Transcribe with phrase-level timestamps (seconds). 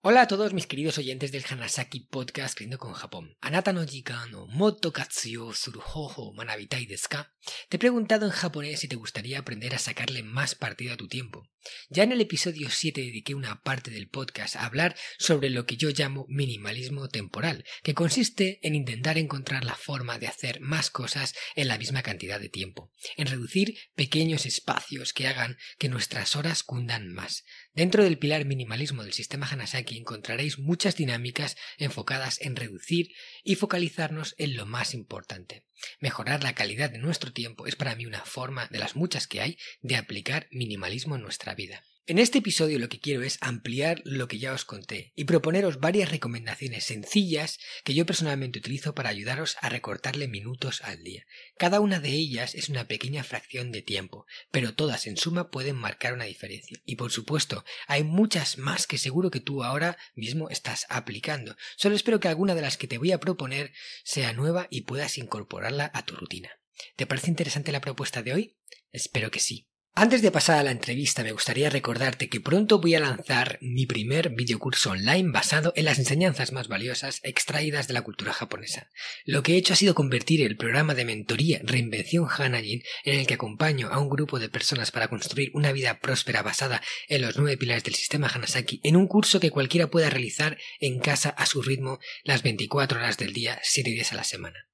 [0.00, 3.36] Hola a todos mis queridos oyentes del Hanasaki Podcast Creyendo con Japón.
[3.40, 7.34] Anata no jika no moto katsuyo suru hoho manabitai desu ka?
[7.68, 11.08] Te he preguntado en japonés si te gustaría aprender a sacarle más partido a tu
[11.08, 11.50] tiempo.
[11.90, 15.76] Ya en el episodio 7 dediqué una parte del podcast a hablar sobre lo que
[15.76, 21.34] yo llamo minimalismo temporal, que consiste en intentar encontrar la forma de hacer más cosas
[21.56, 26.62] en la misma cantidad de tiempo, en reducir pequeños espacios que hagan que nuestras horas
[26.62, 27.44] cundan más.
[27.78, 33.12] Dentro del pilar minimalismo del sistema Hanasaki encontraréis muchas dinámicas enfocadas en reducir
[33.44, 35.64] y focalizarnos en lo más importante.
[36.00, 39.42] Mejorar la calidad de nuestro tiempo es para mí una forma de las muchas que
[39.42, 41.84] hay de aplicar minimalismo en nuestra vida.
[42.10, 45.78] En este episodio lo que quiero es ampliar lo que ya os conté y proponeros
[45.78, 51.26] varias recomendaciones sencillas que yo personalmente utilizo para ayudaros a recortarle minutos al día.
[51.58, 55.76] Cada una de ellas es una pequeña fracción de tiempo, pero todas en suma pueden
[55.76, 56.80] marcar una diferencia.
[56.86, 61.56] Y por supuesto, hay muchas más que seguro que tú ahora mismo estás aplicando.
[61.76, 65.18] Solo espero que alguna de las que te voy a proponer sea nueva y puedas
[65.18, 66.48] incorporarla a tu rutina.
[66.96, 68.56] ¿Te parece interesante la propuesta de hoy?
[68.92, 69.68] Espero que sí.
[70.00, 73.84] Antes de pasar a la entrevista, me gustaría recordarte que pronto voy a lanzar mi
[73.84, 78.92] primer videocurso online basado en las enseñanzas más valiosas extraídas de la cultura japonesa.
[79.24, 83.26] Lo que he hecho ha sido convertir el programa de mentoría Reinvención Hanajin, en el
[83.26, 87.36] que acompaño a un grupo de personas para construir una vida próspera basada en los
[87.36, 91.44] nueve pilares del sistema Hanasaki, en un curso que cualquiera pueda realizar en casa a
[91.44, 94.67] su ritmo las 24 horas del día, 7 días a la semana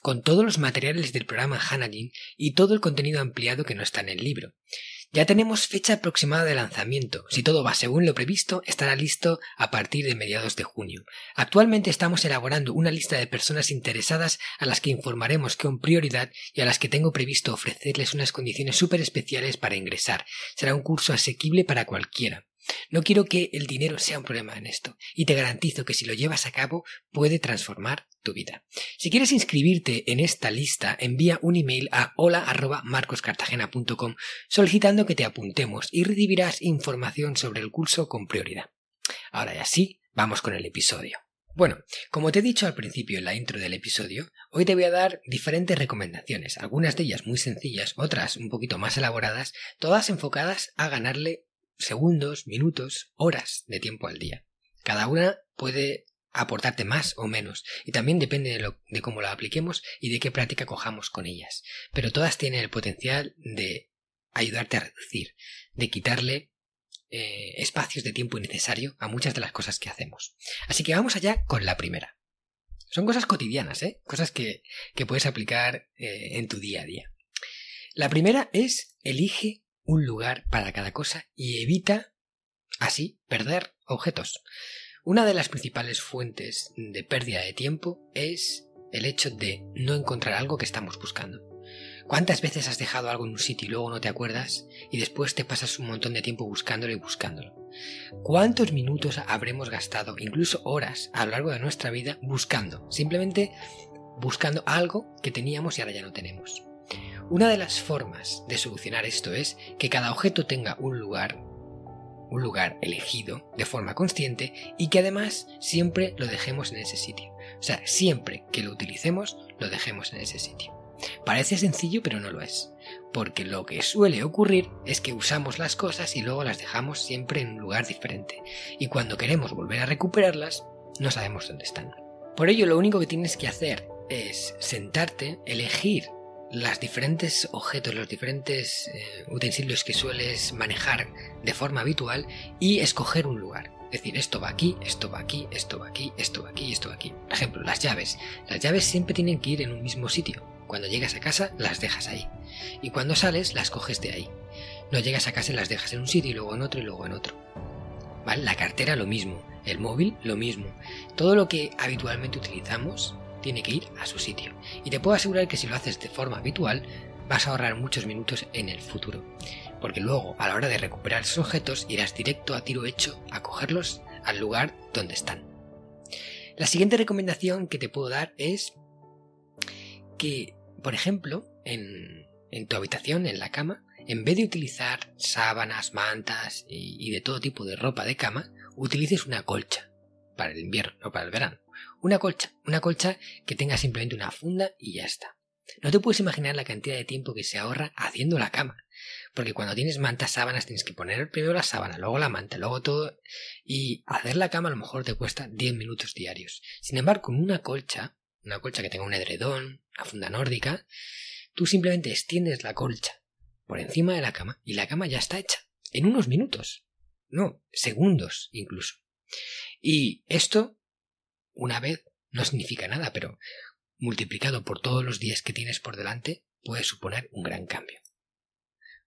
[0.00, 4.00] con todos los materiales del programa Hanajin y todo el contenido ampliado que no está
[4.00, 4.54] en el libro.
[5.10, 7.24] Ya tenemos fecha aproximada de lanzamiento.
[7.30, 11.04] Si todo va según lo previsto, estará listo a partir de mediados de junio.
[11.34, 16.60] Actualmente estamos elaborando una lista de personas interesadas a las que informaremos con prioridad y
[16.60, 20.26] a las que tengo previsto ofrecerles unas condiciones súper especiales para ingresar.
[20.56, 22.47] Será un curso asequible para cualquiera.
[22.90, 26.04] No quiero que el dinero sea un problema en esto, y te garantizo que si
[26.04, 28.64] lo llevas a cabo puede transformar tu vida.
[28.98, 34.14] Si quieres inscribirte en esta lista, envía un email a hola@marcoscartagena.com
[34.48, 38.70] solicitando que te apuntemos y recibirás información sobre el curso con prioridad.
[39.32, 41.18] Ahora ya sí, vamos con el episodio.
[41.54, 41.78] Bueno,
[42.12, 44.90] como te he dicho al principio en la intro del episodio, hoy te voy a
[44.90, 50.72] dar diferentes recomendaciones, algunas de ellas muy sencillas, otras un poquito más elaboradas, todas enfocadas
[50.76, 51.47] a ganarle
[51.78, 54.44] segundos, minutos, horas de tiempo al día.
[54.82, 60.10] Cada una puede aportarte más o menos, y también depende de, cómo la apliquemos y
[60.10, 61.62] de qué práctica cojamos con ellas.
[61.92, 63.90] Pero todas tienen el potencial de
[64.32, 65.34] ayudarte a reducir,
[65.72, 66.52] de quitarle
[67.10, 70.36] eh, espacios de tiempo innecesario a muchas de las cosas que hacemos.
[70.68, 72.18] Así que vamos allá con la primera.
[72.90, 74.00] Son cosas cotidianas, ¿eh?
[74.04, 74.62] Cosas que,
[74.94, 77.12] que puedes aplicar eh, en tu día a día.
[77.94, 82.12] La primera es elige un lugar para cada cosa y evita
[82.78, 84.42] así perder objetos.
[85.02, 90.34] Una de las principales fuentes de pérdida de tiempo es el hecho de no encontrar
[90.34, 91.40] algo que estamos buscando.
[92.06, 95.34] ¿Cuántas veces has dejado algo en un sitio y luego no te acuerdas y después
[95.34, 97.54] te pasas un montón de tiempo buscándolo y buscándolo?
[98.22, 103.52] ¿Cuántos minutos habremos gastado, incluso horas, a lo largo de nuestra vida buscando, simplemente
[104.20, 106.62] buscando algo que teníamos y ahora ya no tenemos?
[107.30, 111.36] Una de las formas de solucionar esto es que cada objeto tenga un lugar,
[112.30, 117.34] un lugar elegido de forma consciente y que además siempre lo dejemos en ese sitio.
[117.58, 120.72] O sea, siempre que lo utilicemos, lo dejemos en ese sitio.
[121.26, 122.72] Parece sencillo, pero no lo es,
[123.12, 127.42] porque lo que suele ocurrir es que usamos las cosas y luego las dejamos siempre
[127.42, 128.42] en un lugar diferente,
[128.78, 130.64] y cuando queremos volver a recuperarlas,
[130.98, 131.94] no sabemos dónde están.
[132.36, 136.08] Por ello, lo único que tienes que hacer es sentarte, elegir
[136.50, 141.08] los diferentes objetos, los diferentes eh, utensilios que sueles manejar
[141.42, 142.26] de forma habitual
[142.58, 143.70] y escoger un lugar.
[143.90, 146.88] Es decir, esto va aquí, esto va aquí, esto va aquí, esto va aquí, esto
[146.88, 147.10] va aquí.
[147.10, 148.18] Por ejemplo, las llaves.
[148.48, 150.42] Las llaves siempre tienen que ir en un mismo sitio.
[150.66, 152.28] Cuando llegas a casa, las dejas ahí.
[152.82, 154.28] Y cuando sales, las coges de ahí.
[154.90, 156.84] No llegas a casa y las dejas en un sitio y luego en otro y
[156.84, 157.34] luego en otro.
[158.26, 158.42] ¿vale?
[158.42, 160.66] La cartera lo mismo, el móvil lo mismo.
[161.16, 164.52] Todo lo que habitualmente utilizamos tiene que ir a su sitio.
[164.84, 166.82] Y te puedo asegurar que si lo haces de forma habitual,
[167.28, 169.24] vas a ahorrar muchos minutos en el futuro.
[169.80, 173.42] Porque luego, a la hora de recuperar esos objetos, irás directo a tiro hecho a
[173.42, 175.46] cogerlos al lugar donde están.
[176.56, 178.74] La siguiente recomendación que te puedo dar es
[180.18, 182.26] que, por ejemplo, en,
[182.66, 187.64] tu habitación, en la cama, en vez de utilizar sábanas, mantas y, de todo tipo
[187.64, 189.90] de ropa de cama, utilices una colcha
[190.36, 191.60] para el invierno, no para el verano.
[192.00, 195.36] Una colcha, una colcha que tenga simplemente una funda y ya está.
[195.82, 198.76] No te puedes imaginar la cantidad de tiempo que se ahorra haciendo la cama.
[199.34, 202.82] Porque cuando tienes mantas, sábanas, tienes que poner primero la sábana, luego la manta, luego
[202.82, 203.20] todo.
[203.64, 206.62] Y hacer la cama a lo mejor te cuesta 10 minutos diarios.
[206.80, 210.86] Sin embargo, con una colcha, una colcha que tenga un edredón, una funda nórdica,
[211.54, 213.12] tú simplemente extiendes la colcha
[213.66, 215.58] por encima de la cama y la cama ya está hecha.
[215.92, 216.86] En unos minutos.
[217.28, 218.96] No, segundos incluso.
[219.80, 220.77] Y esto,
[221.58, 223.36] una vez, no significa nada, pero
[223.98, 228.00] multiplicado por todos los días que tienes por delante, puede suponer un gran cambio.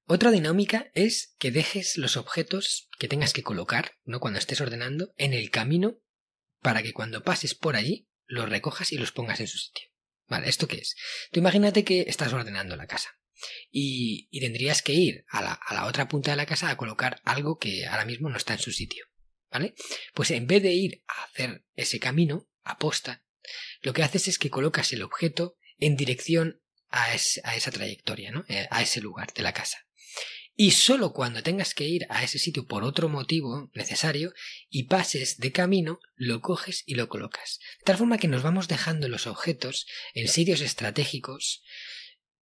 [0.06, 4.19] Otra dinámica es que dejes los objetos que tengas que colocar, ¿no?
[4.19, 6.01] Cuando estés ordenando, en el camino
[6.59, 9.88] para que cuando pases por allí los recojas y los pongas en su sitio.
[10.27, 10.95] Vale, ¿esto qué es?
[11.31, 13.18] Tú imagínate que estás ordenando la casa
[13.71, 17.21] y, tendrías que ir a la, a la otra punta de la casa a colocar
[17.24, 19.06] algo que ahora mismo no está en su sitio.
[19.51, 19.74] ¿Vale?
[20.13, 23.24] Pues en vez de ir a hacer ese camino, aposta,
[23.81, 28.45] lo que haces es que colocas el objeto en dirección a, esa trayectoria, ¿no?
[28.48, 29.86] Eh, a ese lugar de la casa.
[30.56, 34.33] Y solo cuando tengas que ir a ese sitio por otro motivo necesario
[34.69, 37.59] y pases de camino, lo coges y lo colocas.
[37.80, 41.63] De tal forma que nos vamos dejando los objetos en sitios estratégicos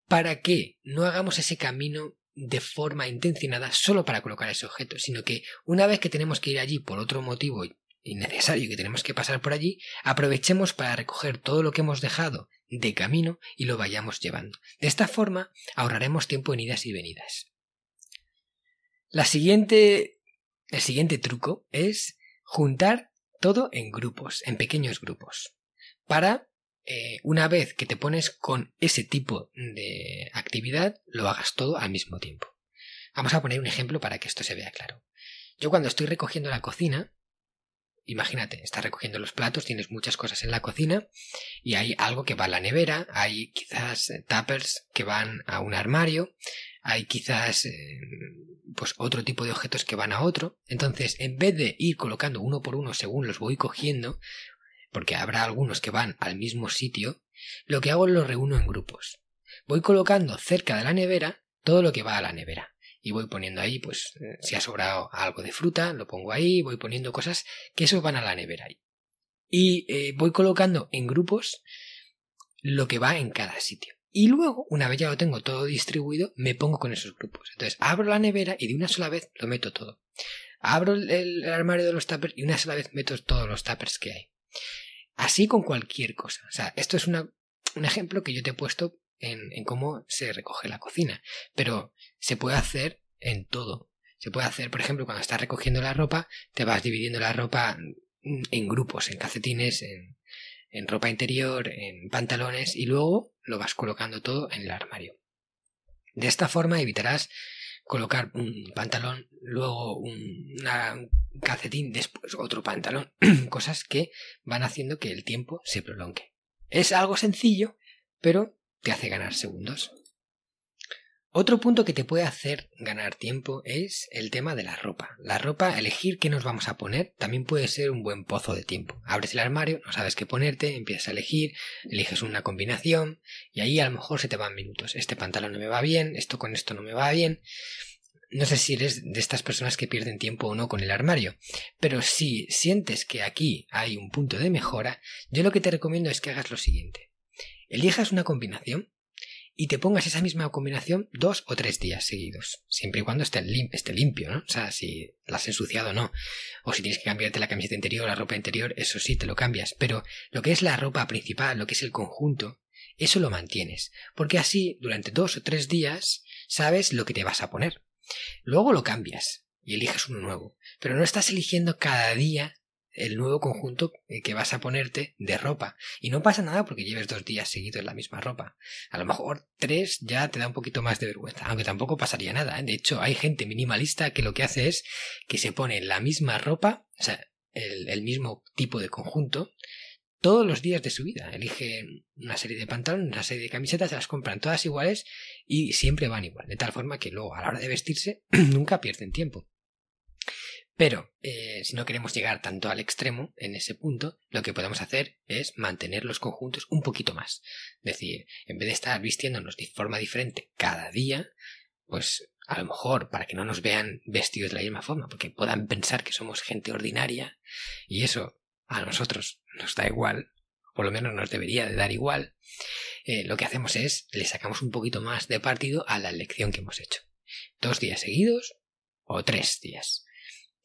[0.08, 2.18] para que no hagamos ese camino
[2.48, 6.52] de forma intencionada solo para colocar ese objeto, sino que una vez que tenemos que
[6.52, 7.64] ir allí por otro motivo
[8.04, 12.48] innecesario que tenemos que pasar por allí, aprovechemos para recoger todo lo que hemos dejado
[12.70, 14.58] de camino y lo vayamos llevando.
[14.80, 17.48] De esta forma ahorraremos tiempo en idas y venidas.
[19.10, 20.20] La siguiente,
[20.70, 25.56] el siguiente truco es juntar todo en grupos, en pequeños grupos,
[26.06, 26.48] para
[26.86, 31.90] eh, una vez que te pones con ese tipo de actividad, lo hagas todo al
[31.90, 32.48] mismo tiempo.
[33.16, 35.04] Vamos a poner un ejemplo para que esto se vea claro.
[35.60, 37.14] Yo cuando estoy recogiendo la cocina,
[38.06, 41.08] imagínate, estás recogiendo los platos, tienes muchas cosas en la cocina
[41.62, 45.60] y hay algo que va a la nevera, hay quizás eh, tuppers que van a
[45.60, 46.34] un armario,
[46.82, 48.00] hay quizás eh,
[48.76, 50.60] pues otro tipo de objetos que van a otro.
[50.68, 54.20] Entonces, en vez de ir colocando uno por uno según los voy cogiendo,
[54.92, 57.22] porque habrá algunos que van al mismo sitio,
[57.66, 59.20] lo que hago es los reúno en grupos.
[59.66, 63.28] Voy colocando cerca de la nevera todo lo que va a la nevera y voy
[63.28, 67.14] poniendo ahí, pues, eh, si ha sobrado algo de fruta, lo pongo ahí, voy poniendo
[67.14, 67.46] cosas
[67.76, 68.68] que eso van a la nevera.
[69.50, 71.64] Y eh, voy colocando en grupos
[72.62, 73.96] lo que va en cada sitio.
[74.12, 77.50] Y luego, una vez ya lo tengo todo distribuido, me pongo con esos grupos.
[77.54, 80.02] Entonces, abro la nevera y de una sola vez lo meto todo.
[80.60, 84.12] Abro el, armario de los tuppers y una sola vez meto todos los tuppers que
[84.12, 84.30] hay.
[85.16, 86.42] Así con cualquier cosa.
[86.48, 87.30] O sea, esto es una,
[87.76, 91.22] un ejemplo que yo te he puesto en, cómo se recoge la cocina.
[91.56, 93.90] Pero se puede hacer en todo.
[94.18, 97.78] Se puede hacer, por ejemplo, cuando estás recogiendo la ropa, te vas dividiendo la ropa
[98.22, 100.18] en grupos, en calcetines, en,
[100.70, 105.18] en ropa interior, en pantalones y luego lo vas colocando todo en el armario.
[106.14, 107.30] De esta forma evitarás
[107.90, 110.56] colocar un pantalón, luego un,
[111.42, 113.12] calcetín, después otro pantalón,
[113.50, 114.12] cosas que
[114.44, 116.36] van haciendo que el tiempo se prolongue.
[116.70, 117.78] Es algo sencillo,
[118.22, 119.92] pero te hace ganar segundos.
[121.32, 125.16] Otro punto que te puede hacer ganar tiempo es el tema de la ropa.
[125.20, 128.64] La ropa, elegir qué nos vamos a poner, también puede ser un buen pozo de
[128.64, 129.00] tiempo.
[129.06, 133.22] Abres el armario, no sabes qué ponerte, empiezas a elegir, eliges una combinación
[133.54, 134.96] y ahí a lo mejor se te van minutos.
[134.96, 137.42] Este pantalón no me va bien, esto con esto no me va bien.
[138.32, 141.36] No sé si eres de estas personas que pierden tiempo o no con el armario,
[141.80, 146.10] pero si sientes que aquí hay un punto de mejora, yo lo que te recomiendo
[146.10, 147.10] es que hagas lo siguiente
[147.70, 148.90] elijas una combinación
[149.62, 153.42] y te pongas esa misma combinación dos o tres días seguidos, siempre y cuando esté,
[153.42, 154.38] limpio, ¿no?
[154.38, 156.14] O sea, si la has ensuciado o no,
[156.64, 159.36] o si tienes que cambiarte la camiseta interior la ropa interior, eso sí, te lo
[159.36, 160.02] cambias, pero
[160.32, 162.62] lo que es la ropa principal, lo que es el conjunto,
[162.96, 167.42] eso lo mantienes, porque así, durante dos o tres días, sabes lo que te vas
[167.42, 167.84] a poner.
[168.44, 172.56] Luego lo cambias y eliges uno nuevo, pero no estás eligiendo cada día
[173.00, 175.76] el nuevo conjunto eh, que vas a ponerte de ropa.
[176.00, 178.58] Y no pasa nada porque lleves dos días seguidos la misma ropa.
[178.92, 182.34] A lo mejor tres ya te da un poquito más de vergüenza, aunque tampoco pasaría
[182.34, 182.60] nada.
[182.60, 182.64] ¿eh?
[182.64, 184.84] De hecho, hay gente minimalista que lo que hace es
[185.28, 189.52] que se pone la misma ropa, o sea, el, mismo tipo de conjunto,
[190.22, 191.32] todos los días de su vida.
[191.32, 195.06] Eligen una serie de pantalones, una serie de camisetas, se las compran todas iguales
[195.46, 196.48] y siempre van igual.
[196.48, 199.48] De tal forma que luego a la hora de vestirse nunca pierden tiempo.
[200.80, 204.80] Pero eh, si no queremos llegar tanto al extremo en ese punto, lo que podemos
[204.80, 207.42] hacer es mantener los conjuntos un poquito más.
[207.84, 211.28] Es decir, en vez de estar vistiéndonos de forma diferente cada día,
[211.86, 215.30] pues a lo mejor para que no nos vean vestidos de la misma forma, porque
[215.30, 217.38] puedan pensar que somos gente ordinaria,
[217.90, 220.32] y eso a nosotros nos da igual,
[220.74, 222.36] por lo menos nos debería de dar igual,
[223.04, 226.54] eh, lo que hacemos es le sacamos un poquito más de partido a la elección
[226.54, 227.02] que hemos hecho.
[227.60, 228.56] Dos días seguidos
[229.04, 230.06] o tres días.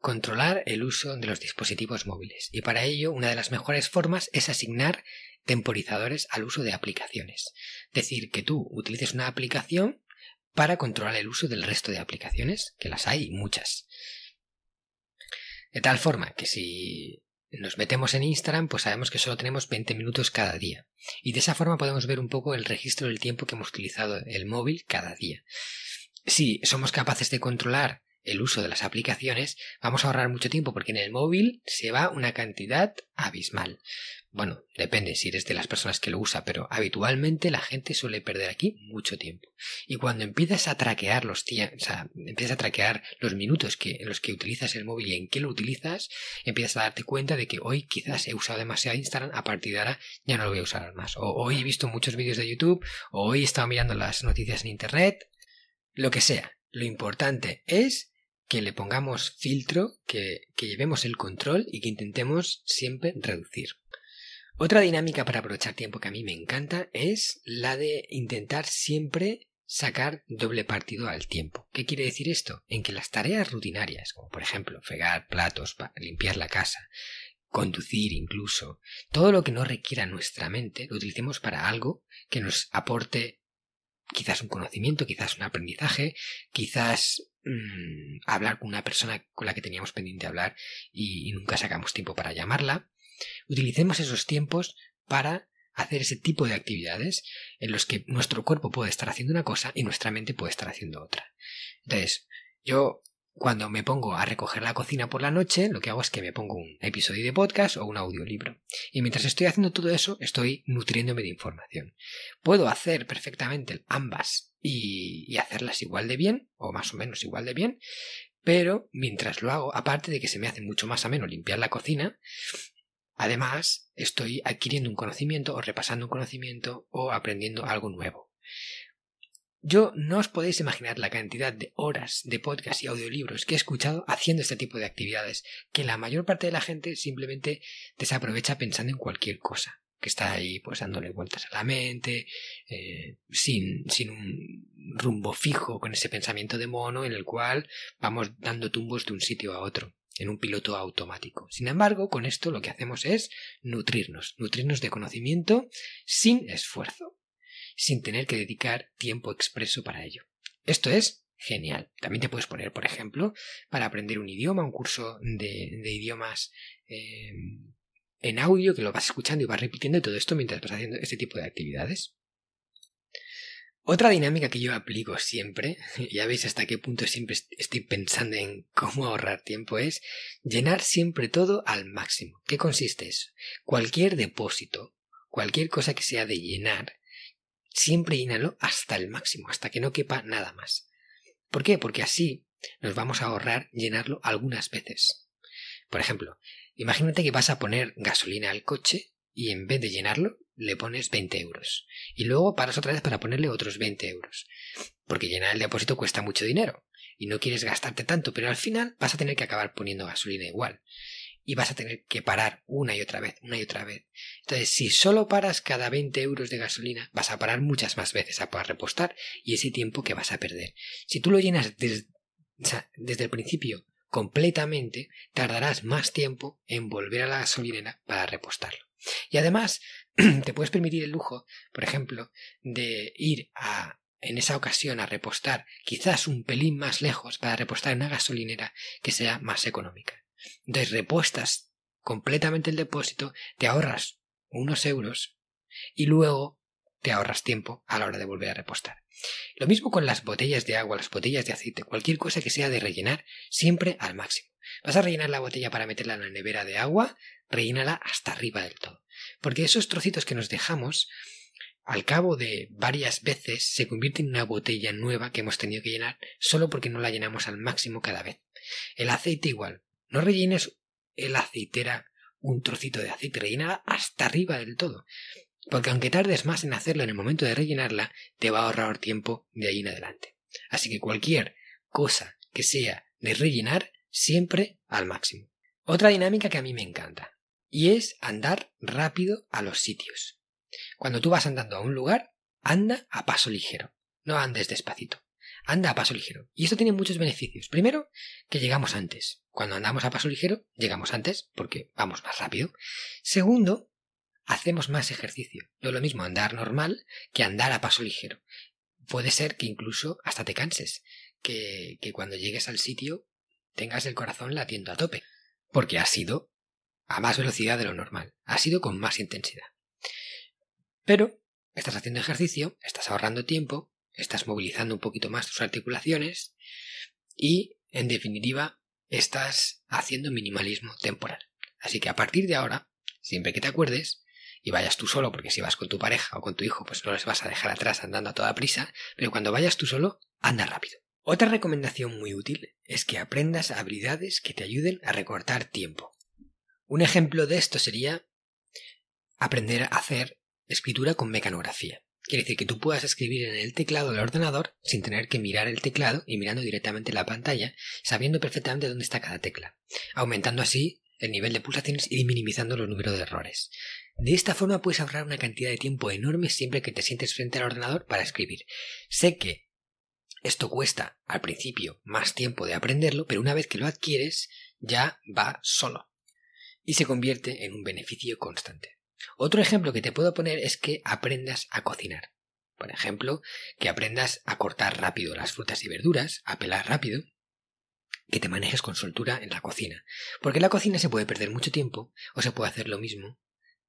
[0.00, 4.30] controlar el uso de los dispositivos móviles y para ello una de las mejores formas
[4.32, 5.04] es asignar
[5.44, 7.52] temporizadores al uso de aplicaciones.
[7.88, 10.02] Es decir, que tú utilices una aplicación
[10.54, 13.86] para controlar el uso del resto de aplicaciones, que las hay muchas.
[15.72, 19.94] De tal forma que si nos metemos en Instagram, pues sabemos que solo tenemos 20
[19.94, 20.86] minutos cada día.
[21.22, 24.18] Y de esa forma podemos ver un poco el registro del tiempo que hemos utilizado
[24.26, 25.42] el móvil cada día
[26.26, 30.72] si somos capaces de controlar el uso de las aplicaciones, vamos a ahorrar mucho tiempo
[30.72, 33.80] porque en el móvil se va una cantidad abismal.
[34.32, 38.20] Bueno, depende si eres de las personas que lo usa, pero habitualmente la gente suele
[38.20, 39.48] perder aquí mucho tiempo.
[39.88, 44.08] Y cuando empiezas a traquear los o sea, empiezas a traquear los minutos que, en
[44.08, 46.10] los que utilizas el móvil y en qué lo utilizas,
[46.44, 49.80] empiezas a darte cuenta de que hoy quizás he usado demasiado Instagram, a partir de
[49.80, 51.16] ahora ya no lo voy a usar más.
[51.16, 54.62] O hoy he visto muchos vídeos de YouTube, o hoy he estado mirando las noticias
[54.62, 55.28] en Internet,
[55.94, 56.52] lo que sea.
[56.70, 58.09] Lo importante es
[58.50, 63.68] que le pongamos filtro, que, llevemos el control y que intentemos siempre reducir.
[64.56, 69.48] Otra dinámica para aprovechar tiempo que a mí me encanta es la de intentar siempre
[69.66, 71.68] sacar doble partido al tiempo.
[71.72, 72.64] ¿Qué quiere decir esto?
[72.66, 76.88] En que las tareas rutinarias, como por ejemplo fregar platos, limpiar la casa,
[77.46, 78.80] conducir incluso,
[79.12, 83.39] todo lo que no requiera nuestra mente, lo utilicemos para algo que nos aporte
[84.14, 86.14] quizás un conocimiento, quizás un aprendizaje,
[86.52, 90.56] quizás mm, hablar con una persona con la que teníamos pendiente hablar
[90.92, 92.88] y, nunca sacamos tiempo para llamarla.
[93.48, 94.76] Utilicemos esos tiempos
[95.06, 97.22] para hacer ese tipo de actividades
[97.58, 100.68] en los que nuestro cuerpo puede estar haciendo una cosa y nuestra mente puede estar
[100.68, 101.32] haciendo otra.
[101.84, 102.26] Entonces,
[102.64, 103.02] yo
[103.40, 106.20] cuando me pongo a recoger la cocina por la noche, lo que hago es que
[106.20, 108.60] me pongo un episodio de podcast o un audiolibro.
[108.92, 111.94] Y mientras estoy haciendo todo eso, estoy nutriéndome de información.
[112.42, 117.54] Puedo hacer perfectamente ambas y, hacerlas igual de bien, o más o menos igual de
[117.54, 117.78] bien,
[118.44, 121.70] pero mientras lo hago, aparte de que se me hace mucho más ameno limpiar la
[121.70, 122.18] cocina,
[123.14, 128.30] además estoy adquiriendo un conocimiento o repasando un conocimiento o aprendiendo algo nuevo.
[129.62, 133.56] Yo no os podéis imaginar la cantidad de horas de podcast y audiolibros que he
[133.56, 137.60] escuchado haciendo este tipo de actividades, que la mayor parte de la gente simplemente
[137.98, 142.26] desaprovecha pensando en cualquier cosa, que está ahí pues dándole vueltas a la mente,
[142.70, 148.32] eh, sin, sin un rumbo fijo, con ese pensamiento de mono en el cual vamos
[148.38, 151.46] dando tumbos de un sitio a otro en un piloto automático.
[151.50, 153.28] Sin embargo, con esto lo que hacemos es
[153.60, 155.68] nutrirnos, nutrirnos de conocimiento
[156.06, 157.19] sin esfuerzo
[157.80, 160.24] sin tener que dedicar tiempo expreso para ello.
[160.66, 161.90] Esto es genial.
[161.98, 163.32] También te puedes poner, por ejemplo,
[163.70, 166.52] para aprender un idioma, un curso de, idiomas
[166.88, 167.32] eh,
[168.20, 171.16] en audio que lo vas escuchando y vas repitiendo todo esto mientras vas haciendo este
[171.16, 172.16] tipo de actividades.
[173.82, 175.78] Otra dinámica que yo aplico siempre,
[176.12, 180.02] ya veis hasta qué punto siempre estoy pensando en cómo ahorrar tiempo, es
[180.42, 182.42] llenar siempre todo al máximo.
[182.46, 183.30] ¿Qué consiste eso?
[183.64, 184.94] Cualquier depósito,
[185.30, 186.99] cualquier cosa que sea de llenar,
[187.70, 190.88] siempre llénalo hasta el máximo, hasta que no quepa nada más.
[191.50, 191.78] ¿Por qué?
[191.78, 192.46] Porque así
[192.80, 195.28] nos vamos a ahorrar llenarlo algunas veces.
[195.88, 196.38] Por ejemplo,
[196.74, 201.10] imagínate que vas a poner gasolina al coche y en vez de llenarlo le pones
[201.10, 201.86] 20 euros.
[202.14, 204.46] Y luego paras otra vez para ponerle otros 20 euros.
[205.06, 206.84] Porque llenar el depósito cuesta mucho dinero.
[207.16, 210.46] Y no quieres gastarte tanto, pero al final vas a tener que acabar poniendo gasolina
[210.46, 210.80] igual.
[211.50, 214.06] Y vas a tener que parar una y otra vez, una y otra vez.
[214.42, 218.40] Entonces, si solo paras cada 20 euros de gasolina, vas a parar muchas más veces
[218.40, 220.76] a poder repostar y ese tiempo que vas a perder.
[221.08, 222.04] Si tú lo llenas desde,
[223.24, 228.86] el principio completamente, tardarás más tiempo en volver a la gasolinera para repostarlo.
[229.28, 229.80] Y además,
[230.44, 232.30] te puedes permitir el lujo, por ejemplo,
[232.62, 237.92] de ir a en esa ocasión a repostar quizás un pelín más lejos para repostar
[237.92, 240.19] en una gasolinera que sea más económica.
[240.66, 244.20] Entonces repuestas completamente el depósito, te ahorras
[244.50, 245.38] unos euros
[245.94, 246.58] y luego
[247.00, 249.02] te ahorras tiempo a la hora de volver a repostar.
[249.56, 252.68] Lo mismo con las botellas de agua, las botellas de aceite, cualquier cosa que sea
[252.68, 254.50] de rellenar, siempre al máximo.
[254.84, 257.16] Vas a rellenar la botella para meterla en la nevera de agua,
[257.48, 259.02] rellénala hasta arriba del todo.
[259.40, 261.08] Porque esos trocitos que nos dejamos,
[261.84, 265.90] al cabo de varias veces, se convierten en una botella nueva que hemos tenido que
[265.90, 268.40] llenar solo porque no la llenamos al máximo cada vez.
[268.96, 269.82] El aceite igual.
[270.10, 270.76] No rellenes
[271.16, 275.04] el aceitera un trocito de aceite, rellénala hasta arriba del todo.
[275.70, 278.98] Porque aunque tardes más en hacerlo en el momento de rellenarla, te va a ahorrar
[278.98, 280.36] tiempo de ahí en adelante.
[280.68, 281.54] Así que cualquier
[281.88, 285.50] cosa que sea de rellenar, siempre al máximo.
[285.84, 287.38] Otra dinámica que a mí me encanta
[287.68, 290.40] y es andar rápido a los sitios.
[290.98, 295.22] Cuando tú vas andando a un lugar, anda a paso ligero, no andes despacito.
[295.64, 296.48] Anda a paso ligero.
[296.54, 297.68] Y esto tiene muchos beneficios.
[297.68, 298.08] Primero,
[298.48, 299.42] que llegamos antes.
[299.50, 302.72] Cuando andamos a paso ligero, llegamos antes porque vamos más rápido.
[303.22, 303.90] Segundo,
[304.44, 305.68] hacemos más ejercicio.
[305.80, 308.42] No es lo mismo andar normal que andar a paso ligero.
[309.06, 311.02] Puede ser que incluso hasta te canses,
[311.42, 313.26] que, que cuando llegues al sitio
[313.74, 315.22] tengas el corazón latiendo a tope,
[315.72, 316.50] porque ha sido
[317.06, 319.66] a más velocidad de lo normal, ha sido con más intensidad.
[321.04, 321.40] Pero
[321.74, 323.90] estás haciendo ejercicio, estás ahorrando tiempo,
[324.22, 326.54] estás movilizando un poquito más tus articulaciones
[327.36, 331.40] y, en definitiva, estás haciendo minimalismo temporal.
[331.78, 332.88] Así que a partir de ahora,
[333.20, 334.24] siempre que te acuerdes,
[334.62, 337.04] y vayas tú solo, porque si vas con tu pareja o con tu hijo, pues
[337.04, 340.20] no les vas a dejar atrás andando a toda prisa, pero cuando vayas tú solo,
[340.40, 340.98] anda rápido.
[341.22, 346.12] Otra recomendación muy útil es que aprendas habilidades que te ayuden a recortar tiempo.
[346.86, 348.26] Un ejemplo de esto sería
[349.38, 352.02] aprender a hacer escritura con mecanografía.
[352.24, 355.68] Quiere decir que tú puedas escribir en el teclado del ordenador sin tener que mirar
[355.68, 359.76] el teclado y mirando directamente la pantalla, sabiendo perfectamente dónde está cada tecla,
[360.14, 363.70] aumentando así el nivel de pulsaciones y minimizando los números de errores.
[364.16, 367.58] De esta forma puedes ahorrar una cantidad de tiempo enorme siempre que te sientes frente
[367.58, 368.60] al ordenador para escribir.
[369.08, 369.68] Sé que
[370.42, 375.20] esto cuesta al principio más tiempo de aprenderlo, pero una vez que lo adquieres ya
[375.36, 376.10] va solo
[376.84, 378.99] y se convierte en un beneficio constante.
[379.36, 382.32] Otro ejemplo que te puedo poner es que aprendas a cocinar.
[382.76, 383.42] Por ejemplo,
[383.78, 387.22] que aprendas a cortar rápido las frutas y verduras, a pelar rápido,
[388.30, 390.04] que te manejes con soltura en la cocina.
[390.40, 393.38] Porque en la cocina se puede perder mucho tiempo o se puede hacer lo mismo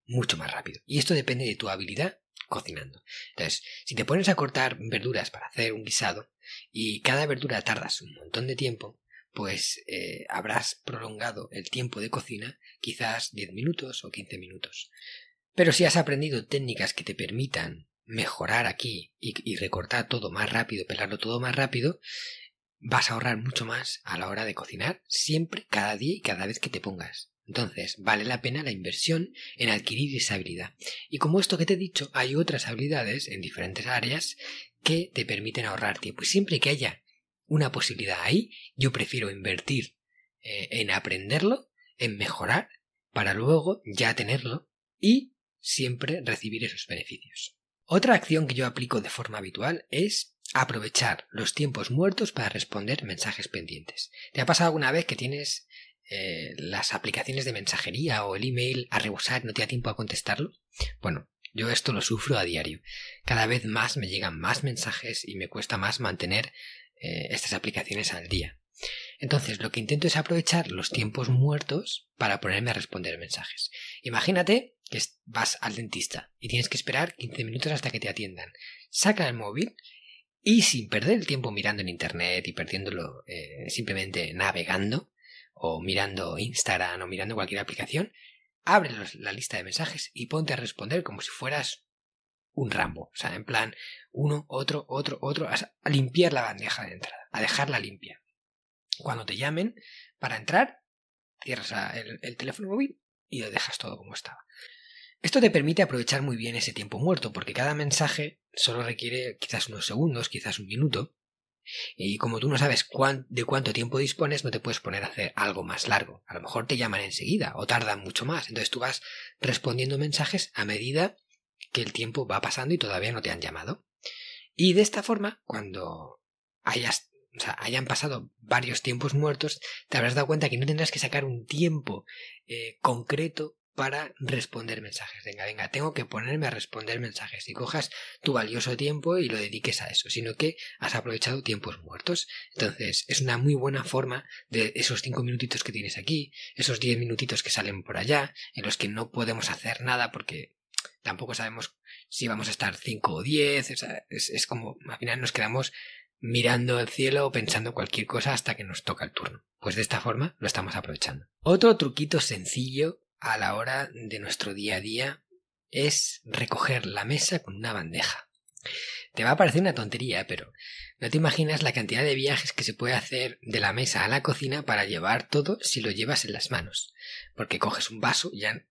[0.06, 0.82] mucho más rápido.
[0.86, 3.02] Y esto depende de tu habilidad cocinando.
[3.30, 6.30] Entonces, si te pones a cortar verduras para hacer un guisado
[6.72, 9.00] y cada verdura tardas un montón de tiempo,
[9.34, 14.92] pues eh, habrás prolongado el tiempo de cocina quizás 10 minutos o 15 minutos.
[15.54, 20.86] Pero si has aprendido técnicas que te permitan mejorar aquí y, recortar todo más rápido,
[20.86, 22.00] pelarlo todo más rápido,
[22.80, 26.46] vas a ahorrar mucho más a la hora de cocinar siempre, cada día y cada
[26.46, 27.32] vez que te pongas.
[27.48, 30.74] Entonces, vale la pena la inversión en adquirir esa habilidad.
[31.10, 34.38] Y como esto que te he dicho, hay otras habilidades en diferentes áreas
[34.84, 36.24] que te permiten ahorrar tiempo.
[36.24, 37.04] Y siempre que haya
[37.48, 39.98] una posibilidad ahí, yo prefiero invertir
[40.42, 42.70] eh, en aprenderlo, en mejorar,
[43.12, 47.58] para luego ya tenerlo y siempre recibir esos beneficios.
[47.86, 53.04] Otra acción que yo aplico de forma habitual es aprovechar los tiempos muertos para responder
[53.04, 54.12] mensajes pendientes.
[54.34, 55.68] ¿Te ha pasado alguna vez que tienes
[56.10, 59.96] eh, las aplicaciones de mensajería o el email a rebosar no te da tiempo a
[59.96, 60.52] contestarlo?
[61.02, 62.82] Bueno, yo esto lo sufro a diario.
[63.26, 66.54] Cada vez más me llegan más mensajes y me cuesta más mantener
[67.02, 68.58] eh, estas aplicaciones al día.
[69.20, 73.70] Entonces, lo que intento es aprovechar los tiempos muertos para ponerme a responder mensajes.
[74.02, 78.52] Imagínate que vas al dentista y tienes que esperar 15 minutos hasta que te atiendan.
[78.90, 79.76] Saca el móvil
[80.44, 85.10] y sin perder el tiempo mirando en internet y perdiéndolo eh, simplemente navegando
[85.54, 88.12] o mirando Instagram o mirando cualquier aplicación,
[88.66, 91.86] abre la lista de mensajes y ponte a responder como si fueras
[92.54, 93.12] un Rambo.
[93.14, 93.76] O sea, en plan,
[94.12, 98.22] uno, otro, otro, otro, a, limpiar la bandeja de entrada, a dejarla limpia.
[98.98, 99.76] Cuando te llamen
[100.20, 100.82] para entrar,
[101.44, 103.00] cierras el, el teléfono móvil
[103.30, 104.46] y lo dejas todo como estaba.
[105.22, 109.70] Esto te permite aprovechar muy bien ese tiempo muerto, porque cada mensaje solo requiere quizás
[109.70, 111.14] unos segundos, quizás un minuto,
[111.96, 112.88] y como tú no sabes
[113.30, 116.24] de cuánto tiempo dispones, no te puedes poner a hacer algo más largo.
[116.26, 118.50] A lo mejor te llaman enseguida o tardan mucho más.
[118.50, 119.02] Entonces tú vas
[119.40, 121.18] respondiendo mensajes a medida
[121.72, 123.86] que el tiempo va pasando y todavía no te han llamado.
[124.56, 126.20] Y de esta forma, cuando
[126.64, 130.92] hayas, o sea, hayan pasado varios tiempos muertos, te habrás dado cuenta que no tendrás
[130.92, 132.06] que sacar un tiempo
[132.48, 135.24] eh, concreto para responder mensajes.
[135.24, 137.90] Venga, venga, tengo que ponerme a responder mensajes y cojas
[138.22, 142.28] tu valioso tiempo y lo dediques a eso, sino que has aprovechado tiempos muertos.
[142.54, 146.98] Entonces, es una muy buena forma de esos cinco minutitos que tienes aquí, esos diez
[146.98, 150.56] minutitos que salen por allá, en los que no podemos hacer nada porque
[151.02, 151.78] tampoco sabemos
[152.10, 155.72] si vamos a estar cinco o diez, es, es como, al final nos quedamos
[156.20, 159.44] mirando al cielo o pensando cualquier cosa hasta que nos toca el turno.
[159.60, 161.28] Pues de esta forma lo estamos aprovechando.
[161.42, 165.24] Otro truquito sencillo a la hora de nuestro día a día
[165.70, 168.28] es recoger la mesa con una bandeja.
[169.14, 170.52] Te va a parecer una tontería, pero
[170.98, 174.08] no te imaginas la cantidad de viajes que se puede hacer de la mesa a
[174.08, 176.94] la cocina para llevar todo si lo llevas en las manos.
[177.36, 178.66] Porque coges un vaso, ya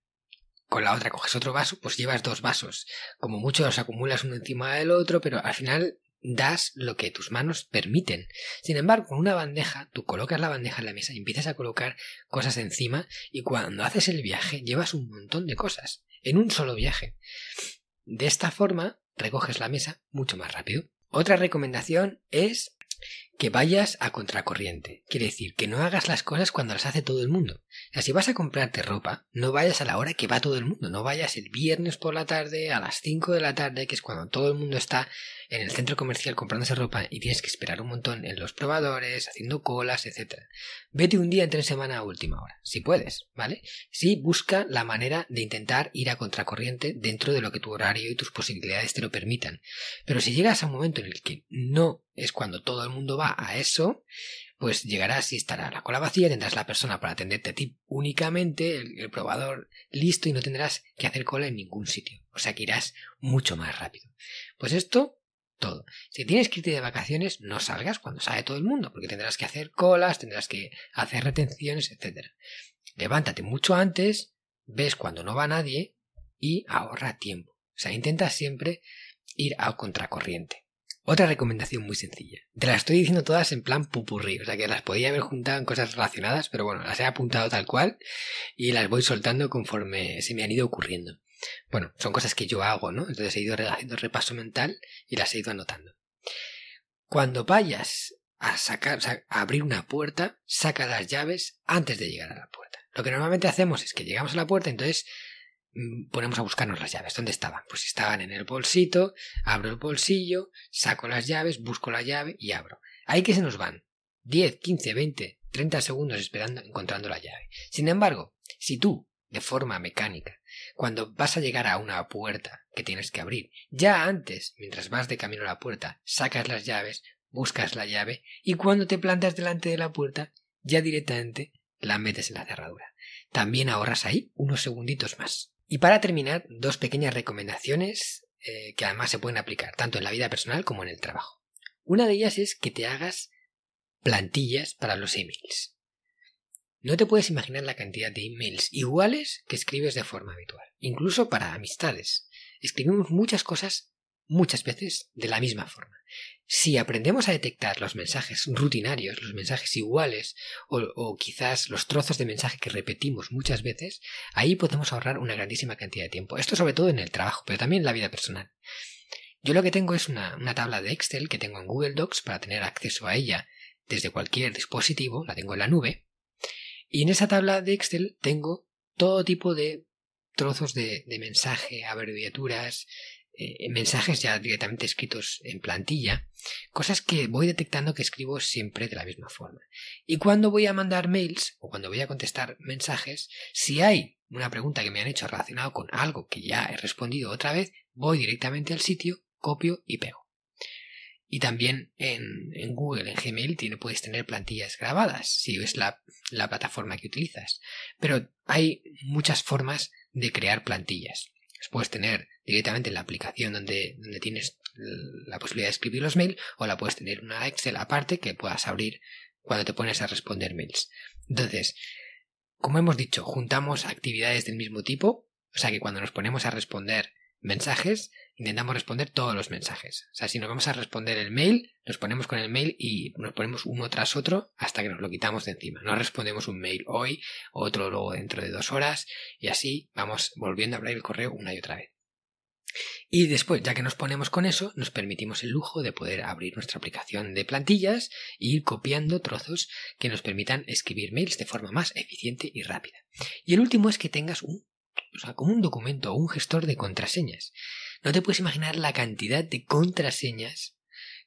[0.67, 2.87] con la otra coges otro vaso, pues llevas dos vasos.
[3.19, 7.31] Como mucho los acumulas uno encima del otro, pero al final das lo que tus
[7.31, 8.27] manos permiten.
[8.63, 11.55] Sin embargo, con una bandeja, tú colocas la bandeja en la mesa y empiezas a
[11.55, 16.51] colocar cosas encima y cuando haces el viaje llevas un montón de cosas en un
[16.51, 17.15] solo viaje.
[18.05, 20.83] De esta forma, recoges la mesa mucho más rápido.
[21.09, 22.77] Otra recomendación es
[23.41, 25.03] que vayas a contracorriente.
[25.09, 27.63] Quiere decir que no hagas las cosas cuando las hace todo el mundo.
[27.95, 30.65] O si vas a comprarte ropa, no vayas a la hora que va todo el
[30.65, 30.91] mundo.
[30.91, 34.03] No vayas el viernes por la tarde a las 5 de la tarde, que es
[34.03, 35.09] cuando todo el mundo está
[35.49, 39.27] en el centro comercial comprándose ropa y tienes que esperar un montón en los probadores,
[39.27, 40.35] haciendo colas, etc.
[40.91, 43.63] Vete un día entre semana a última hora, si puedes, ¿vale?
[43.89, 48.09] Sí, busca la manera de intentar ir a contracorriente dentro de lo que tu horario
[48.09, 49.61] y tus posibilidades te lo permitan.
[50.05, 53.17] Pero si llegas a un momento en el que no es cuando todo el mundo
[53.17, 54.03] va a eso,
[54.57, 58.77] pues llegarás y estará la cola vacía, tendrás la persona para atenderte a ti únicamente,
[58.77, 62.19] el, probador listo y no tendrás que hacer cola en ningún sitio.
[62.31, 64.09] O sea que irás mucho más rápido.
[64.57, 65.19] Pues esto
[65.57, 65.85] todo.
[66.09, 69.37] Si tienes que irte de vacaciones, no salgas cuando sale todo el mundo, porque tendrás
[69.37, 72.27] que hacer colas, tendrás que hacer retenciones, etc.
[72.95, 74.33] Levántate mucho antes,
[74.65, 75.95] ves cuando no va nadie
[76.39, 77.53] y ahorra tiempo.
[77.53, 78.81] O sea, intenta siempre
[79.35, 80.65] ir a contracorriente.
[81.03, 82.39] Otra recomendación muy sencilla.
[82.57, 85.57] Te las estoy diciendo todas en plan pupurrí, o sea que las podía haber juntado
[85.57, 87.97] en cosas relacionadas, pero bueno, las he apuntado tal cual
[88.55, 91.19] y las voy soltando conforme se me han ido ocurriendo.
[91.71, 93.07] Bueno, son cosas que yo hago, ¿no?
[93.07, 95.95] Entonces he ido haciendo repaso mental y las he ido anotando.
[97.07, 102.39] Cuando vayas a sacar, a abrir una puerta, saca las llaves antes de llegar a
[102.39, 102.79] la puerta.
[102.93, 105.05] Lo que normalmente hacemos es que llegamos a la puerta, entonces
[106.11, 107.15] ponemos a buscarnos las llaves.
[107.15, 107.63] ¿Dónde estaban?
[107.69, 109.13] Pues estaban en el bolsito,
[109.45, 112.79] abro el bolsillo, saco las llaves, busco la llave y abro.
[113.05, 113.83] Ahí que se nos van
[114.23, 117.49] 10, 15, 20, 30 segundos esperando, encontrando la llave.
[117.69, 120.39] Sin embargo, si tú, de forma mecánica,
[120.75, 125.07] cuando vas a llegar a una puerta que tienes que abrir, ya antes, mientras vas
[125.07, 129.35] de camino a la puerta, sacas las llaves, buscas la llave y cuando te plantas
[129.35, 132.93] delante de la puerta, ya directamente la metes en la cerradura.
[133.31, 135.53] También ahorras ahí unos segunditos más.
[135.71, 140.11] Y para terminar, dos pequeñas recomendaciones eh, que además se pueden aplicar tanto en la
[140.11, 141.41] vida personal como en el trabajo.
[141.85, 143.31] Una de ellas es que te hagas
[144.03, 145.77] plantillas para los emails.
[146.81, 151.29] No te puedes imaginar la cantidad de emails iguales que escribes de forma habitual, incluso
[151.29, 152.27] para amistades.
[152.59, 153.90] Escribimos muchas cosas
[154.31, 155.95] muchas veces de la misma forma.
[156.47, 160.35] Si aprendemos a detectar los mensajes rutinarios, los mensajes iguales
[160.67, 164.01] o, quizás los trozos de mensaje que repetimos muchas veces,
[164.33, 166.37] ahí podemos ahorrar una grandísima cantidad de tiempo.
[166.37, 168.51] Esto sobre todo en el trabajo, pero también en la vida personal.
[169.43, 172.21] Yo lo que tengo es una, una tabla de Excel que tengo en Google Docs
[172.21, 173.47] para tener acceso a ella
[173.87, 176.05] desde cualquier dispositivo, la tengo en la nube,
[176.87, 178.67] y en esa tabla de Excel tengo
[178.97, 179.85] todo tipo de
[180.35, 182.87] trozos de, mensaje, abreviaturas,
[183.33, 186.27] eh, mensajes ya directamente escritos en plantilla,
[186.71, 189.61] cosas que voy detectando que escribo siempre de la misma forma.
[190.05, 194.49] Y cuando voy a mandar mails o cuando voy a contestar mensajes, si hay una
[194.49, 198.17] pregunta que me han hecho relacionado con algo que ya he respondido otra vez, voy
[198.17, 200.27] directamente al sitio, copio y pego.
[201.27, 206.01] Y también en, en, Google, en Gmail, tiene, puedes tener plantillas grabadas, si es la,
[206.29, 207.61] la plataforma que utilizas.
[207.99, 211.31] Pero hay muchas formas de crear plantillas.
[211.61, 214.57] Las puedes tener directamente en la aplicación donde, donde tienes
[215.27, 218.67] la posibilidad de escribir los mails, o la puedes tener una Excel aparte que puedas
[218.67, 218.99] abrir
[219.41, 220.89] cuando te pones a responder mails.
[221.29, 221.75] Entonces,
[222.57, 226.51] como hemos dicho, juntamos actividades del mismo tipo, o sea que cuando nos ponemos a
[226.51, 230.07] responder mensajes, intentamos responder todos los mensajes.
[230.11, 233.13] O sea, si nos vamos a responder el mail, nos ponemos con el mail y
[233.17, 235.81] nos ponemos uno tras otro hasta que nos lo quitamos de encima.
[235.83, 239.07] No respondemos un mail hoy, otro luego dentro de dos horas
[239.39, 241.91] y así vamos volviendo a abrir el correo una y otra vez.
[243.09, 246.55] Y después, ya que nos ponemos con eso, nos permitimos el lujo de poder abrir
[246.55, 251.71] nuestra aplicación de plantillas e ir copiando trozos que nos permitan escribir mails de forma
[251.71, 252.97] más eficiente y rápida.
[253.43, 254.65] Y el último es que tengas un
[255.13, 257.53] o sea, como un documento o un gestor de contraseñas.
[258.03, 260.75] No te puedes imaginar la cantidad de contraseñas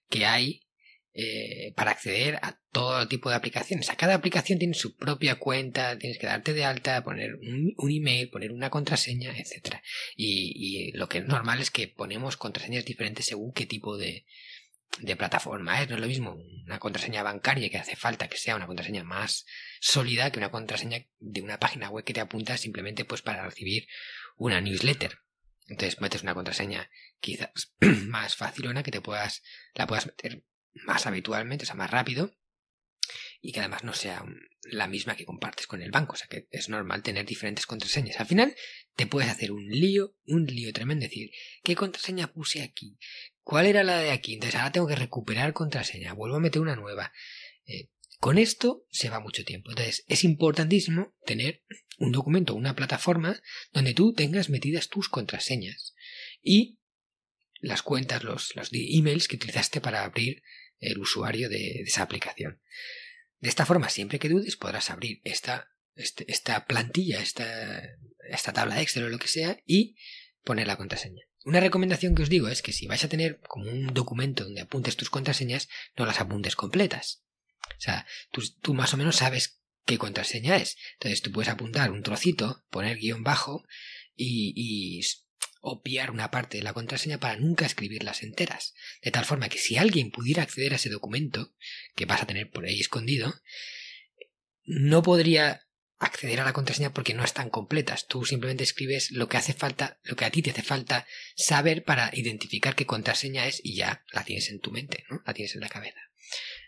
[0.09, 0.65] que hay
[1.17, 3.89] eh, para acceder a todo tipo de aplicaciones.
[3.89, 8.31] A cada aplicación tiene su propia cuenta, tienes que darte de alta, poner un, email,
[8.31, 9.77] poner una contraseña, etc.
[10.17, 14.27] Y, lo que es normal es que ponemos contraseñas diferentes según qué tipo de,
[15.01, 15.83] de plataforma.
[15.83, 15.87] ¿eh?
[15.87, 19.47] No es lo mismo una contraseña bancaria que hace falta que sea una contraseña más
[19.81, 23.87] sólida que una contraseña de una página web que te apunta simplemente pues para recibir
[24.37, 25.19] una newsletter.
[25.67, 29.43] Entonces metes una contraseña quizás más fácil una que te puedas,
[29.75, 32.35] la puedas meter más habitualmente, o sea, más rápido,
[33.45, 34.25] y que además no sea
[34.63, 36.15] la misma que compartes con el banco.
[36.15, 38.19] O sea que es normal tener diferentes contraseñas.
[38.19, 38.57] Al final
[38.97, 41.05] te puedes hacer un lío, un lío tremendo.
[41.05, 41.31] Decir,
[41.63, 42.97] ¿qué contraseña puse aquí?
[43.43, 44.33] ¿Cuál era la de aquí?
[44.33, 46.15] Entonces ahora tengo que recuperar contraseña.
[46.15, 47.13] Vuelvo a meter una nueva.
[47.67, 49.73] Eh, con esto se va mucho tiempo.
[49.73, 51.63] Entonces es importantísimo tener
[51.99, 53.43] un documento, una plataforma
[53.75, 55.95] donde tú tengas metidas tus contraseñas
[56.43, 56.79] y
[57.61, 60.43] las cuentas, los, los emails que utilizaste para abrir
[60.79, 62.63] el usuario de esa aplicación.
[63.45, 67.83] De esta forma, siempre que dudes, podrás abrir esta, este, esta plantilla, esta,
[68.27, 69.97] esta tabla de Excel o lo que sea y
[70.45, 71.21] poner la contraseña.
[71.45, 74.63] Una recomendación que os digo es que si vais a tener como un documento donde
[74.63, 77.23] apuntes tus contraseñas, no las apuntes completas.
[77.77, 78.07] O sea,
[78.63, 80.79] tú, más o menos sabes qué contraseña es.
[80.95, 83.67] Entonces tú puedes apuntar un trocito, poner guion bajo
[84.17, 85.03] y, y
[85.65, 88.75] obviar una parte de la contraseña para nunca escribirlas enteras.
[89.03, 91.55] De tal forma que si alguien pudiera acceder a ese documento,
[91.97, 93.35] que vas a tener por ahí escondido,
[94.65, 95.63] no podría
[95.99, 98.07] acceder a la contraseña porque no están completas.
[98.07, 101.83] Tú simplemente escribes lo que hace falta, lo que a ti te hace falta saber
[101.83, 105.23] para identificar qué contraseña es y ya la tienes en tu mente, ¿no?
[105.27, 106.01] La tienes en la cabeza.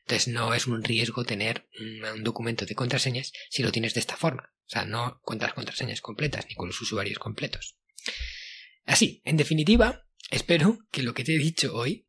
[0.04, 1.68] Entonces no es un riesgo tener
[2.14, 4.54] un documento de contraseñas si lo tienes de esta forma.
[4.64, 7.76] O sea, no con las contraseñas completas ni con los usuarios completos.
[8.86, 12.06] Así, en definitiva, espero que lo que te he dicho hoy,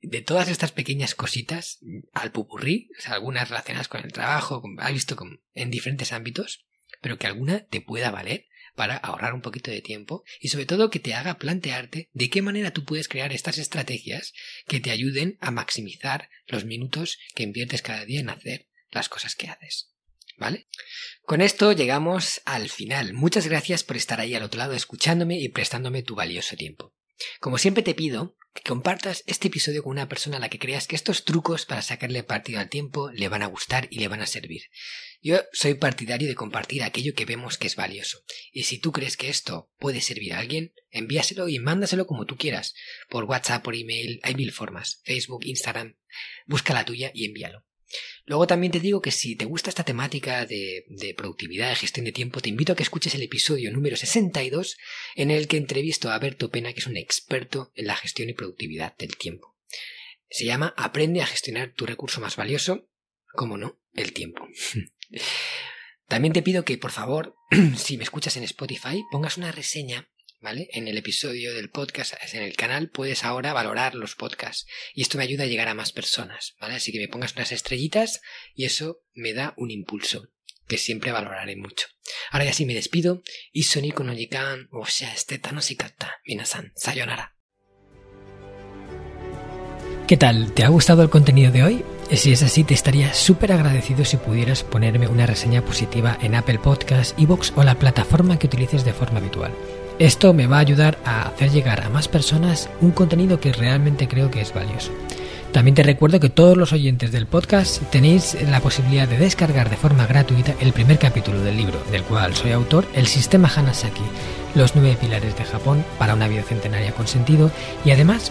[0.00, 1.78] de todas estas pequeñas cositas
[2.12, 5.16] al pupurrí, algunas relacionadas con el trabajo, has visto
[5.54, 6.66] en diferentes ámbitos,
[7.00, 10.88] pero que alguna te pueda valer para ahorrar un poquito de tiempo y sobre todo
[10.88, 14.32] que te haga plantearte de qué manera tú puedes crear estas estrategias
[14.66, 19.34] que te ayuden a maximizar los minutos que inviertes cada día en hacer las cosas
[19.34, 19.92] que haces.
[20.38, 20.68] ¿Vale?
[21.22, 23.12] Con esto llegamos al final.
[23.12, 26.94] Muchas gracias por estar ahí al otro lado escuchándome y prestándome tu valioso tiempo.
[27.40, 30.86] Como siempre te pido que compartas este episodio con una persona a la que creas
[30.86, 34.22] que estos trucos para sacarle partido al tiempo le van a gustar y le van
[34.22, 34.62] a servir.
[35.20, 38.20] Yo soy partidario de compartir aquello que vemos que es valioso.
[38.52, 42.36] Y si tú crees que esto puede servir a alguien, envíaselo y mándaselo como tú
[42.36, 42.74] quieras.
[43.08, 45.02] Por WhatsApp, por email, hay mil formas.
[45.04, 45.96] Facebook, Instagram.
[46.46, 47.67] Busca la tuya y envíalo.
[48.24, 50.84] Luego también te digo que si te gusta esta temática de,
[51.16, 54.76] productividad, de gestión de tiempo, te invito a que escuches el episodio número 62
[55.16, 58.34] en el que entrevisto a Berto Pena, que es un experto en la gestión y
[58.34, 59.56] productividad del tiempo.
[60.30, 62.90] Se llama Aprende a gestionar tu recurso más valioso,
[63.32, 64.46] como no, el tiempo.
[66.06, 67.36] También te pido que, por favor,
[67.76, 70.68] si me escuchas en Spotify, pongas una reseña ¿vale?
[70.72, 74.66] En el episodio del podcast, en el canal, puedes ahora valorar los podcasts.
[74.94, 76.74] Y esto me ayuda a llegar a más personas, ¿vale?
[76.74, 78.20] Así que me pongas unas estrellitas
[78.54, 80.28] y eso me da un impulso
[80.68, 81.88] que siempre valoraré mucho.
[82.30, 83.22] Ahora ya sí me despido.
[83.52, 84.12] Y sonico no
[84.70, 87.34] o sea, este kata, minasan, sayonara.
[90.06, 90.54] ¿Qué tal?
[90.54, 91.84] ¿Te ha gustado el contenido de hoy?
[92.12, 96.58] Si es así, te estaría súper agradecido si pudieras ponerme una reseña positiva en Apple
[96.58, 99.52] Podcasts, Evox o la plataforma que utilices de forma habitual.
[99.98, 104.06] Esto me va a ayudar a hacer llegar a más personas un contenido que realmente
[104.06, 104.92] creo que es valioso.
[105.52, 109.76] También te recuerdo que todos los oyentes del podcast tenéis la posibilidad de descargar de
[109.76, 114.04] forma gratuita el primer capítulo del libro, del cual soy autor, El sistema Hanasaki,
[114.54, 117.50] los nueve pilares de Japón para una vida centenaria con sentido,
[117.84, 118.30] y además